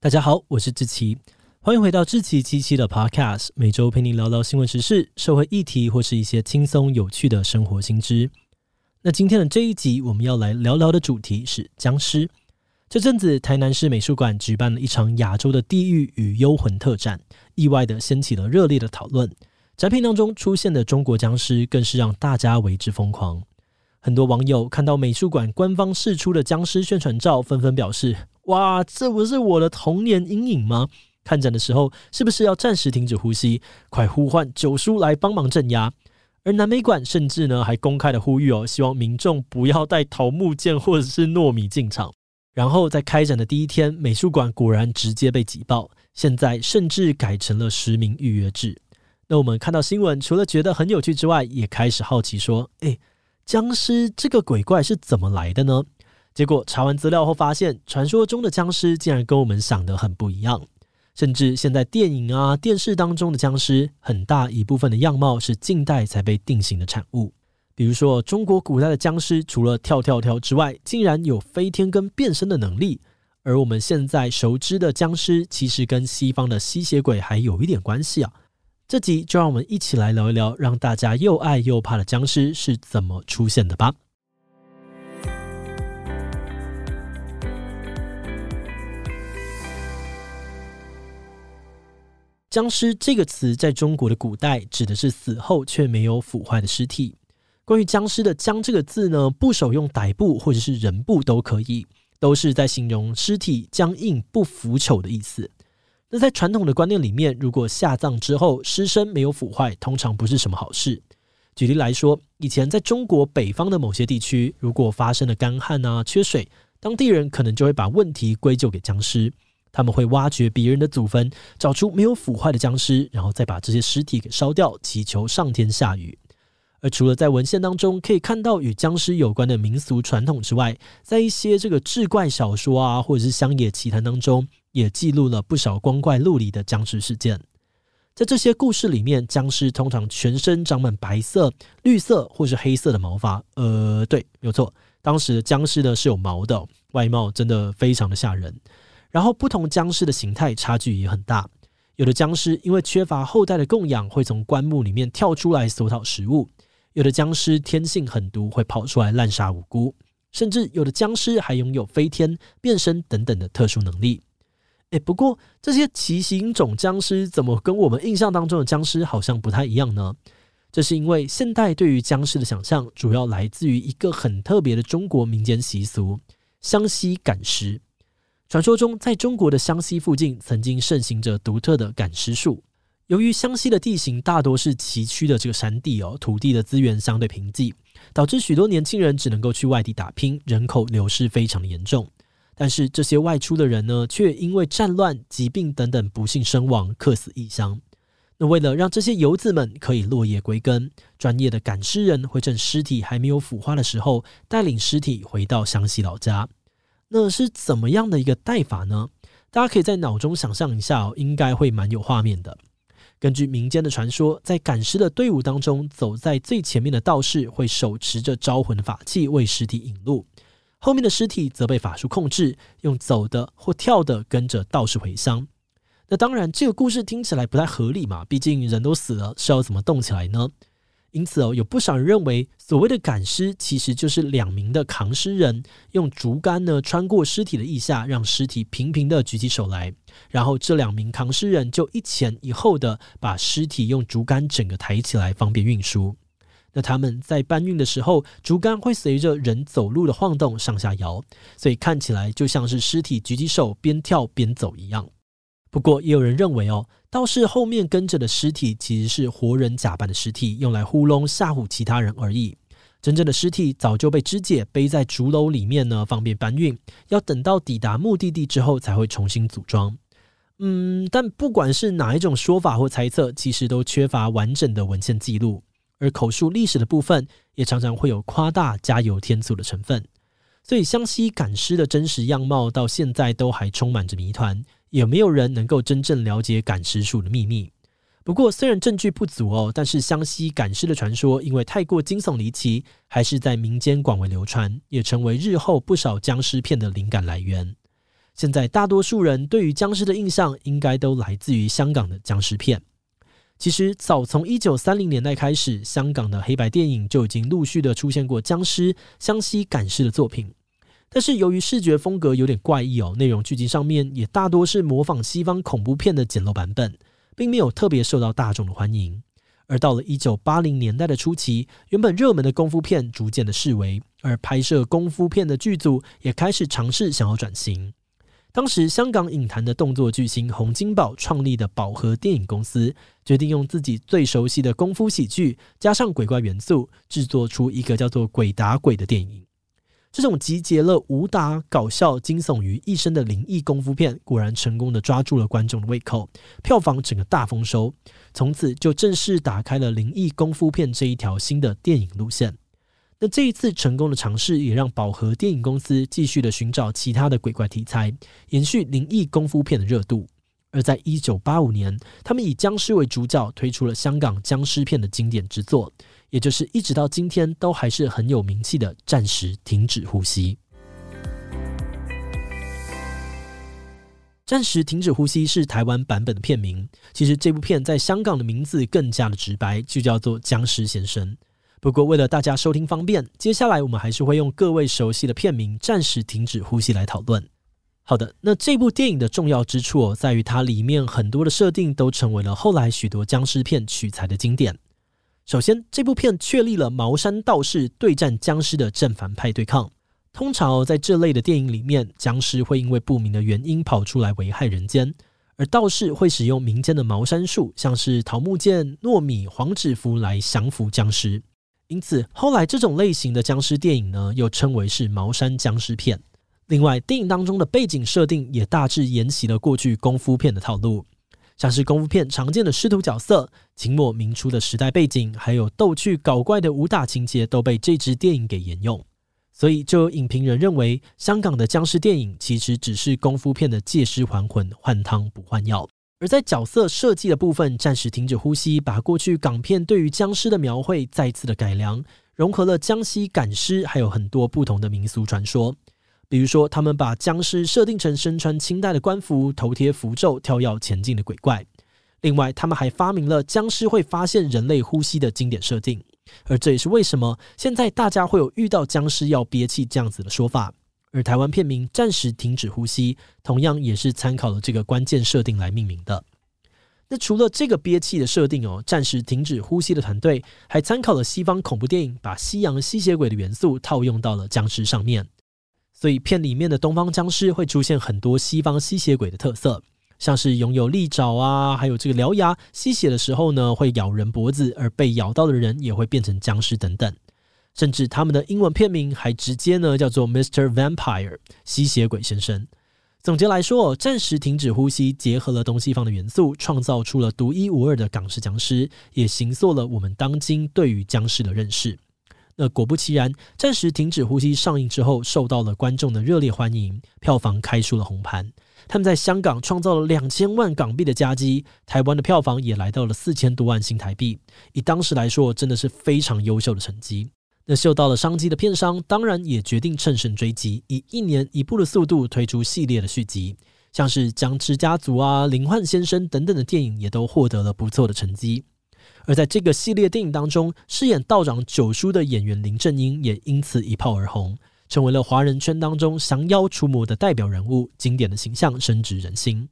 [0.00, 1.18] 大家好，我是志奇，
[1.60, 8.30] 欢迎回到志奇七七的 Podcast，每周陪你聊聊新闻时事、社会议题或是一些轻松有趣的生活新知。
[9.02, 12.30] 那今天的这一集，我们要来聊聊的主题是僵尸。
[12.88, 17.20] 这阵子，台南市美术馆举办了一场亚洲的地狱与幽魂特展，
[17.56, 19.28] 意外的掀起了热烈的讨论。
[19.76, 23.42] 展品当中出现的中国僵尸，更是让大家为之疯狂。
[23.98, 28.16] 很多网友看到美术馆官方释出的僵尸宣传照，纷纷表示。
[28.48, 30.88] 哇，这不是我的童年阴影吗？
[31.22, 35.92] 看展的时候是不是要暂时停止呼吸，快呼唤九叔来帮忙镇压？
[36.44, 42.10] 而南美馆甚至呢还公开的呼吁哦，希望民众不要带桃木剑或者是糯米进场。
[42.54, 48.80] 然后在开展的第一天，美术馆果然直接被挤爆，现在甚至改成了实名预约制。
[49.28, 52.98] 那我们看到新闻，除了觉得很有趣之外，也开始好奇说：诶，
[53.44, 55.84] 僵尸这个鬼怪是怎么来的呢？
[56.38, 60.64] 结果查完资料后发现，传说中的僵尸竟然跟我们想的很不一样。
[61.16, 67.32] 甚至现在电影啊、电视当中的僵尸，很大一部分的样貌是近代才被定型的产物。
[67.74, 73.00] 比如说，中国古代的僵尸除了跳跳跳之外，竟然有飞天跟变身的能力。
[73.42, 78.32] 而我们现在熟知的僵尸，其实跟西方的吸血鬼还有一点关系啊。
[78.86, 83.92] 这集就让我们一起来聊一聊，让大家又爱又怕的僵尸是怎么出现的吧。
[92.50, 97.14] 僵尸这个词在中国的古代指的是死后却没有腐坏的尸体。
[97.66, 101.86] 关于僵尸的“僵”这个字呢，部首用歹部或者是人部都可以，
[102.18, 105.50] 都是在形容尸体僵硬不腐朽的意思。
[106.08, 111.02] 那在传统的观念里面，如果下葬之后尸身没有腐坏，通常不是什么好事。
[111.54, 116.48] 举例来说，以前在中国北方的某些地区，如果发生了干旱啊、缺水，
[116.80, 119.30] 当地人可能就会把问题归咎给僵尸。
[119.72, 126.18] 他们会挖掘别人的祖坟，找出没有腐坏的僵尸，然后再把这些尸体给烧掉，祈求上天下雨。
[126.80, 137.40] 而除了在文献当中可以看到与僵尸有关的民俗传统之外，在一些这个志怪小说啊，或者是乡野奇谈当中，也记录了不少光怪陆离的僵尸事件。
[138.14, 143.42] 在这些故事里面，僵尸通常全身长满白色、绿色或是黑色的毛发。
[143.54, 144.72] 呃，对，没有错，
[145.02, 148.52] 当时的僵尸呢是有毛的，外貌真的非常的吓人。
[149.10, 151.48] 然后，不同僵尸的形态差距也很大。
[151.96, 156.46] 有的僵尸因为缺乏后代的供养，会从棺木里面跳出来索讨食物；
[156.92, 159.92] 有的僵尸天性狠毒，会跑出来滥杀无辜；
[160.30, 164.22] 甚至有的僵尸还拥有飞天、变身等等的特殊能力。
[164.90, 170.14] 诶，不过这些奇形种僵尸怎么跟我们印象当中的僵尸好像不太一样呢？
[170.70, 176.20] 这是因为现代对于僵尸的想象，主要来自于一个很特别的中国民间习俗——
[176.60, 177.80] 湘西赶尸。
[178.48, 182.64] 传说中，在中国的湘西附近，曾经盛行着独特的赶尸术。
[183.08, 187.74] 由于湘西的地形大多是崎岖的这个山地哦，土地的资源相对贫瘠，
[188.14, 192.10] 导致许多年轻人只能够去外地打拼，人口流失非常的严重。
[192.54, 197.78] 但是这些外出的人呢，却因为战乱、疾病等等不幸身亡，客死异乡。
[198.38, 206.48] 那为了让这些游子们可以落叶归根，专业的赶尸人会趁尸体还没有腐化的时候，带领尸体回到湘西老家。
[207.10, 209.08] 那是怎么样的一个带法呢？
[209.50, 212.58] 大家可以在脑中想象一下哦，应该会蛮有画面的。
[213.18, 220.26] 根据民间的传说，在赶尸的队伍当中，走在最前面的道士会手持着招魂法器为尸体引路，
[220.78, 225.48] 后面的尸体则被法术控制，用走的或跳的跟着道士回乡。
[226.08, 230.50] 那当然，这个故事听起来不太合理嘛，毕竟人都死了，是要怎么动起来呢？
[231.12, 239.92] 因此哦，有不少人认为，所谓的赶尸其实就是两名的扛尸人用竹竿呢穿过尸体的腋下，让尸体平平的举起手来，
[240.28, 246.14] 然后这两名扛尸人就一前一后的把尸体用竹竿整个抬起来，方便运输。
[246.74, 251.22] 那他们在搬运的时候，竹竿会随着人走路的晃动上下摇，
[251.56, 255.08] 所以看起来就像是尸体举起手边跳边走一样。
[255.70, 256.86] 不过，也有人认为哦。
[257.10, 262.56] 道士后面跟着的尸体其实是活人假扮的尸体，用来糊弄吓唬其他人而已。
[263.00, 266.76] 真正的尸体早就被肢解背在竹篓里面呢，方便搬运。
[267.08, 269.96] 要等到抵达目的地之后才会重新组装。
[270.58, 275.62] 嗯，但不管是哪一种说法或猜测，其实都缺乏完整的文献记录，
[275.98, 280.04] 而口述历史的部分也常常会有夸大、加油添醋的成分。
[280.64, 284.62] 所以，湘西赶尸的真实样貌到现在都还充满着谜团。
[284.90, 287.70] 也没有人能够真正了解赶尸术的秘密。
[288.24, 297.74] 不过，虽然证据不足哦，但是湘西赶尸的传说因为太过惊悚离奇，还是在民间广为流传，也成为日后不少僵尸片的灵感来源。
[298.34, 302.82] 现在大多数人对于僵尸的印象，应该都来自于香港的僵尸片。
[303.58, 310.52] 其实，早从一九三零年代开始，香港的黑白电影就已经陆续的出现过僵尸、湘西赶尸的作品。
[311.10, 316.98] 但是，由于视觉风格有点怪异哦，内容剧情上面也大多是模仿西方恐怖片的简陋版本，
[317.34, 319.22] 并没有特别受到大众的欢迎。
[319.66, 327.92] 而到了一九八零年代的初期，原本热门的功夫片逐渐的式微，而拍摄功夫片的剧组也开始尝试想要转型。
[328.52, 332.94] 当时，香港影坛的动作巨星洪金宝创立的宝和电影公司，
[333.24, 339.47] 决定用自己最熟悉的功夫喜剧，加上鬼怪元素，制作出一个叫做《鬼打鬼》的电影。
[340.18, 346.28] 这种集结了武打、搞笑、惊悚于一身的灵异功夫片，果然成功的抓住了观众的胃口，
[346.60, 347.94] 票房整个大丰收，
[348.34, 352.58] 从此就正式打开了灵异功夫片这一条新的电影路线。
[353.20, 358.12] 那这一次成功的尝试，也让宝和电影公司继续的寻找其他的鬼怪题材，
[358.48, 360.26] 延续灵异功夫片的热度。
[360.72, 365.92] 而在一九八五年，他们以僵尸为主角，推出了香港僵尸片的经典之作。
[366.30, 370.54] 也就是一直到今天都还是很有名气的《暂时停止呼吸》。
[374.44, 376.88] 《暂时停止呼吸》是台湾版本的片名。
[377.12, 381.28] 其实这部片在香港的名字更加的直白，就叫做《僵尸先生》。
[381.80, 387.46] 不过为了大家收听方便，接下来我们还是会用各位熟悉的片名《暂时停止呼吸》来讨论。
[388.04, 394.78] 好的，那这部电影的重要之处哦，在于它里面很多的设定都成为了后来许多僵尸片取材的经典。
[395.48, 399.90] 首先，这部片确立了茅山道士对战僵尸的正反派对抗。
[400.30, 405.14] 通常在这类的电影里面，僵尸会因为不明的原因跑出来危害人间，
[405.56, 411.42] 而道士会使用民间的茅山术，像是桃木剑、糯米、黄纸符来降服僵尸。
[411.86, 416.20] 因此，后来这种类型的僵尸电影呢，又称为是茅山僵尸片。
[416.66, 421.06] 另外，电影当中的背景设定也大致沿袭了过去功夫片的套路。
[421.58, 429.04] 像是功夫片常见的师徒角色、清末明初的时代背景，还有逗趣搞怪的武打情节，都被这支电影给沿用。
[429.52, 435.88] 所以，就有影评人认为，香港的僵尸电影其实只是功夫片的借尸还魂、换汤不换药。
[436.20, 442.04] 而在角色设计的部分，暂时停止呼吸，把过去港片对于僵尸的描绘再次的改良，
[442.36, 445.74] 融合了江西赶尸，还有很多不同的民俗传说。
[446.28, 451.64] 比如说，他们把僵尸设定成身穿清代的官服、头贴符咒、跳跃前进的鬼怪。
[452.20, 456.04] 另外，他们还发明了僵尸会发现人类呼吸的经典设定，
[456.44, 460.72] 而这也是为什么现在大家会有遇到僵尸要憋气这样子的说法。
[461.12, 466.22] 而台湾片名《暂时停止呼吸》同样也是参考了这个关键设定来命名的。
[467.08, 475.26] 那除了这个憋气的设定哦，《暂时停止呼吸》的团队还参考了西方恐怖电影，把西洋吸血鬼的元素套用到了僵尸上面。
[476.00, 479.82] 所以片里面的东方僵尸会出现很多西方吸血鬼的特色，
[480.20, 487.12] 像是拥有利爪啊，还有这个獠牙，吸血的时候呢会咬人脖子，而被咬到的人也会变成僵尸等等。
[487.74, 490.72] 甚至他们的英文片名还直接呢叫做 Mr.
[490.72, 492.68] Vampire，吸血鬼先生。
[493.20, 501.98] 总结来说，暂时停止呼吸，结合了东西方的元素，创造出了独一无二的港式僵尸，也形塑了我们当今对于僵尸的认识。
[502.60, 508.52] 那果不其然，暂时停止呼吸上映之后，受到了观众的热烈欢迎，票房开出了红盘。
[508.88, 514.40] 他们在香港创造了两千万港币的佳绩，台湾的票房也来到了四千多万新台币。
[514.72, 517.30] 以当时来说，真的是非常优秀的成绩。
[517.64, 523.56] 那嗅到了商机的片商，当然也决定乘胜追击，以一年一部的速度推出系列的续集，
[523.92, 528.64] 像是《僵尸家族》啊、《灵幻先生》等等的电影，也都获得了不错的成绩。
[529.28, 534.56] 而在这个系列电影当中，饰演道长九叔的演员林正英也因此一炮而红，
[534.88, 539.68] 成为了华人圈当中降妖除魔的代表人物，经典的形象深植人心。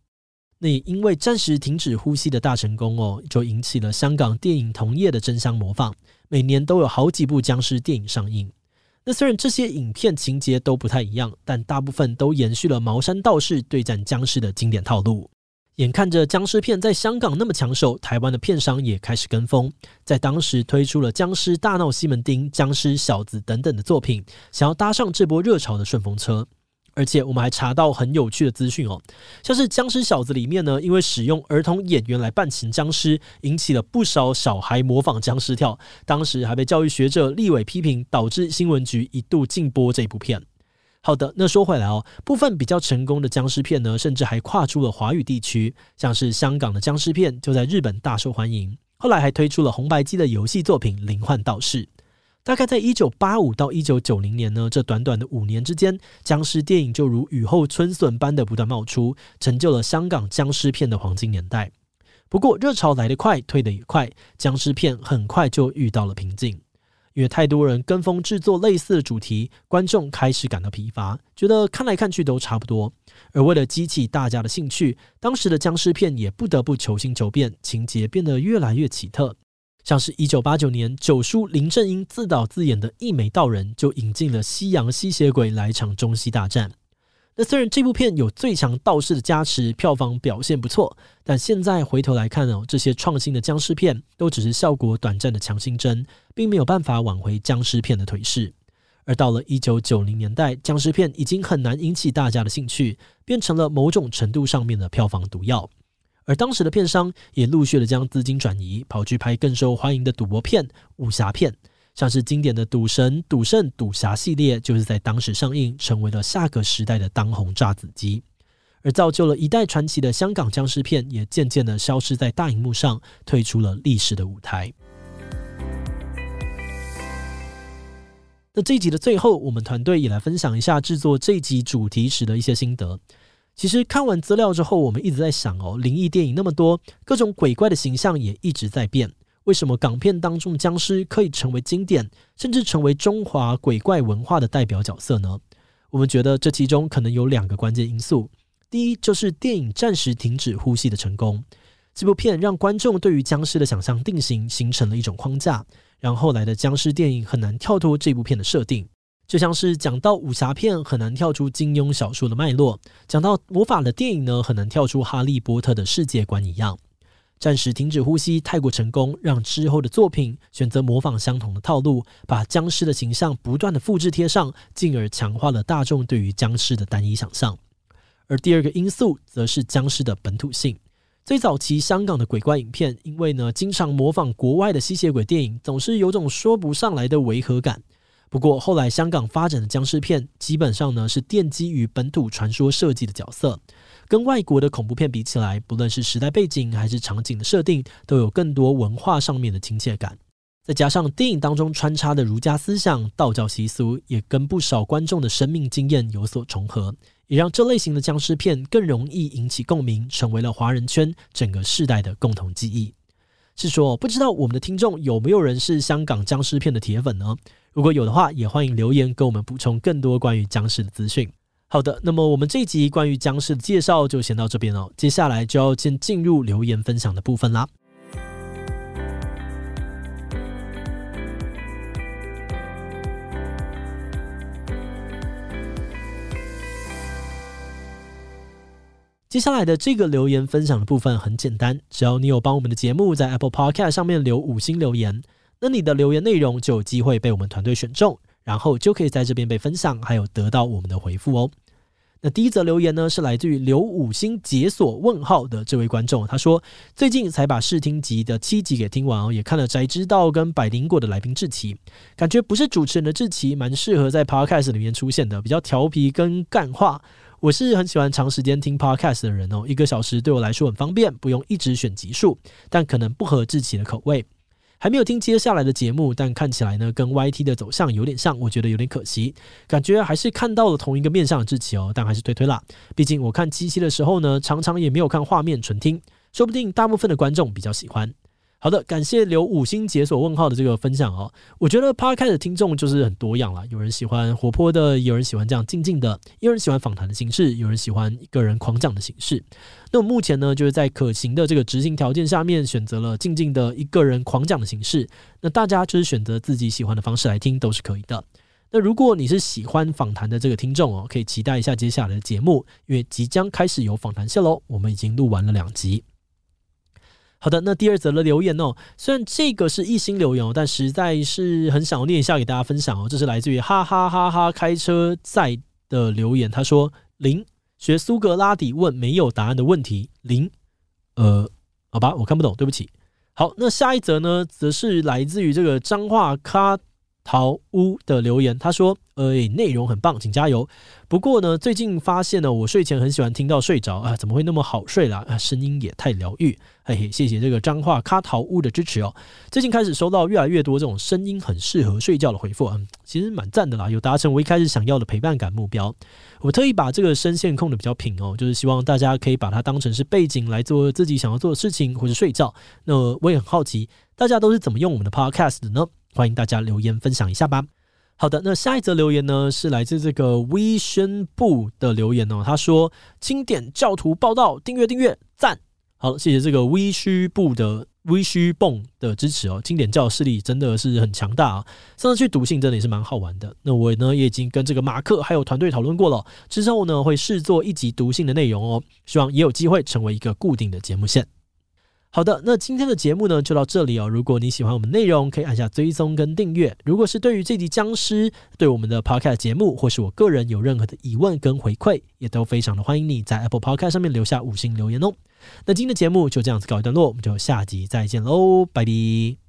[0.58, 5.94] 那也因为暂时停止呼吸的大成功哦，就引起了香港电影同业的争相模仿，
[6.28, 8.52] 每年都有好几部僵尸电影上映。
[9.06, 15.30] 那虽然这些影片情节都不太一样，但大部分都延续了茅山道士对战僵尸的经典套路。
[15.76, 19.71] 眼看着僵尸片在香港那么抢手，台湾的片商也开始跟风，
[20.04, 26.47] 在当时推出了《僵尸大闹西门町》《僵尸小子》等等的作品，想要搭上这波热潮的顺风车。
[26.95, 28.99] 而且我们还查到很有趣的资讯哦，
[29.42, 40.42] 像是《僵尸小子》里面呢，因为使用儿童演员来扮成僵尸，引起了不少小孩模仿僵尸跳，当时还被教育学者立委批评，导致新闻局一度禁播这部片。
[41.06, 51.84] 好的，那说回来哦，部分比较成功的僵尸片呢，甚至还跨出了华语地区，像是香港的僵尸片就在日本大受欢迎，后来还推出了红白机的游戏作品《灵幻道士》。
[52.42, 61.70] 大概在一九八五到一九九零年呢，这短短的五年之间，僵尸电影就如雨后春笋般的不断冒出，成就了香港僵尸片的黄金年代。
[62.28, 66.60] 不过，热潮来得快，退得也快，僵尸片很快就遇到了瓶颈。
[67.16, 72.92] 因为太多人跟风制作类似的主题，观众开始感到疲乏，觉得看来看去都差不多。
[73.32, 79.35] 而为了激起大家的兴趣，当时的僵尸片也不得不求新求变，情节变得越来越奇特。
[79.82, 86.70] 像是一九八九年，九叔林正英自导自演的《一眉道人》，就引进了西洋吸血鬼来场中西大战。
[87.38, 98.55] 那虽然这部片有最强道士的加持，票房表现不错，但现在回头来看哦，这些创新的僵尸片都只是效果短暂的强心针，并没有办法挽回僵尸片的颓势。
[99.05, 105.69] 而到了一九九零年代，僵尸片已经很难引起大家的兴趣，变成了某种程度上面的票房毒药。
[106.25, 110.66] 而当时的片商也陆续的将资金转移，跑去拍更受欢迎的赌博片、
[110.97, 111.55] 武侠片。
[111.96, 118.22] 像是经典的《赌神》《赌圣》《赌侠》系列，就是在当时上映，成为了下个时代的当红炸子鸡，
[118.82, 124.70] 而造就了一代传奇的香港僵尸片，也渐渐的消失在大荧幕上，退出了历史的舞台。
[128.52, 133.00] 那这一集的最后，我们团队也来分享一下制作这一集主题时的一些心得。
[133.54, 139.10] 其实看完资料之后，我们一直在想哦，灵异电影那么多，各种鬼怪的形象也一直在变。
[139.46, 145.38] 为什么港片当中的僵尸可以成为经典，甚至成为中华鬼怪文化的代表角色呢？
[145.90, 148.28] 我们觉得这其中可能有两个关键因素。
[148.68, 151.44] 第一，就是电影暂时停止呼吸的成功。
[151.94, 155.64] 这部片让观众对于僵尸的想象定型，形成了一种框架，
[156.00, 158.88] 让后来的僵尸电影很难跳脱这部片的设定。
[159.28, 166.76] 就像是讲到武侠片很难跳出金庸小说的脉络，讲到魔法的电影呢，很难跳出哈利波特的世界观一样。
[167.38, 177.59] 暂时停止呼吸太过成功，让之后的作品选择模仿相同的套路，把僵尸的形象不断的复制贴上，进而强化了大众对于僵尸的单一想象。
[178.26, 180.76] 而第二个因素则是僵尸的本土性。
[181.25, 187.83] 最早期香港的鬼怪影片，因为呢经常模仿国外的吸血鬼电影，总是有种说不上来的违和感。
[188.28, 193.61] 不过后来香港发展的僵尸片，基本上呢是奠基于本土传说设计的角色。
[194.08, 200.18] 跟外国的恐怖片比起来，不论是时代背景还是场景的设定，都有更多文化上面的亲切感。
[200.64, 206.92] 再加上电影当中穿插的儒家思想、道教习俗，也跟不少观众的生命经验有所重合，
[207.28, 212.92] 也让这类型的僵尸片更容易引起共鸣，成为了华人圈整个世代的共同记忆。
[213.54, 217.36] 是说，不知道我们的听众有没有人是香港僵尸片的铁粉呢？
[217.72, 221.30] 如果有的话，也欢迎留言跟我们补充更多关于僵尸的资讯。
[221.68, 224.88] 好的，那么我们这一集关于僵尸的介绍就先到这边哦。
[224.96, 227.66] 接下来就要先进入留言分享的部分啦。
[239.28, 245.20] 接下来的这个留言分享的部分很简单，只要你有帮我们的节目在 Apple Podcast 上面留五星留言，
[245.61, 248.16] 那你的留言内容就有机会被我们团队选中。
[248.46, 251.50] 然后就可以在这边被分享，还有得到我们的回复哦。
[252.22, 256.62] 那第一则留言呢，是来自于刘五星解锁问号的这位观众，他说
[256.94, 261.76] 最近才把试听集的七集给听完哦，也看了宅知道跟百灵果的来宾志奇，
[262.16, 267.02] 感觉不是主持人的志奇，蛮适合在 Podcast 里面出现的，比较调皮跟干话。
[267.40, 272.38] 我是很喜欢长时间听 Podcast 的人哦，一个小时对我来说很方便，不用一直选集数，
[272.70, 274.24] 但可能不合志奇的口味。
[274.78, 279.35] 还没有听接下来的节目，但看起来呢，跟 YT 的走向有点像，我觉得有点可惜。
[279.66, 282.62] 感觉还是看到了同一个面向的志祺哦，但还是推推啦。
[282.95, 286.00] 毕竟我看七七的时候呢，常常也没有看画面，纯听，
[286.33, 288.12] 说不定大部分的观众比较喜欢。
[288.66, 291.32] 好的，感谢留五星解锁问号的这个分享哦。
[291.61, 299.40] 我觉得 Podcast 的听众就是很多样啦，有人喜欢活泼的，有人喜欢这样静静的，有人喜欢访谈的形式，有人喜欢一个人狂讲的形式。
[299.92, 305.08] 那么目前呢，就是在可行的这个执行条件下面，选择了静静的一个人狂讲的形式。
[305.40, 308.25] 那大家就是选择自己喜欢的方式来听都是可以的。
[308.73, 314.61] 那如果你是喜欢访谈的这个听众哦，可以期待一下接下来的节目，因为即将开始有访谈秀喽。
[314.66, 316.02] 我们已经录完了两集。
[317.38, 323.07] 好的，那第二则的留言哦，虽然这个是一星留言哦，但实在是很想念一下给大家分享哦。
[323.09, 327.45] 这是来自于哈哈哈哈开车在的留言，他说：“零
[327.78, 330.50] 学苏格拉底问没有答案的问题，零
[331.14, 331.49] 呃，
[331.90, 332.88] 好吧，我看不懂，对不起。”
[333.35, 336.78] 好，那下一则呢，则是来自于这个彰化卡
[337.26, 340.68] 桃屋的留言，他说：“呃，内容很棒，请加油。
[341.09, 345.25] 不过呢，最近发现呢，我睡前很喜欢听到睡着啊，怎么会那么好睡啦？
[345.26, 346.56] 啊，声音也太疗愈。
[346.85, 349.12] 嘿嘿，谢谢这个彰化咖桃屋的支持哦。
[349.50, 355.92] 最近开始收到越来越多这种声音很适合睡觉的回复，嗯，其实蛮赞的啦，有达成我一开始想要的陪伴感目标。
[356.40, 362.54] 我特意把这个声线控得比较平哦，就是希望大家可以把它当成是背景来做自己想要做的事情或者睡觉。
[362.85, 365.85] 那我也很好奇，大家都是怎么用我们的 Podcast 的呢？”
[366.16, 367.62] 欢迎大家留言分享一下吧。
[368.16, 372.42] 好的，那下一则留言呢，是来自这个微宣布的留言哦。
[372.42, 375.61] 他说：“经典教徒报道，订阅订阅，赞。”
[375.99, 379.61] 好，谢谢这个微虚部的微虚蹦的支持哦。
[379.62, 381.66] 经典教势力真的是很强大啊！
[381.99, 383.54] 上次去读信真的也是蛮好玩的。
[383.61, 388.82] 那我呢也已经跟这个马克还有团队讨论过了，之后呢会试做一集读信的内容哦。
[389.04, 391.26] 希望也有机会成为一个固定的节目线。
[392.16, 394.08] 好的，那今天的节目呢就到这里哦。
[394.08, 396.75] 如果你喜欢我们内容，可以按下追踪跟订阅。
[396.82, 405.12] 如果是对于这集僵尸，对我们的 Podcast 节目，或是我个人有任何的疑问跟回馈，也都非常的欢迎你在 Apple Podcast 上面留下五星留言哦。
[405.66, 409.45] 那今天的节目就这样子告一段落，我们就下集再见喽，拜拜。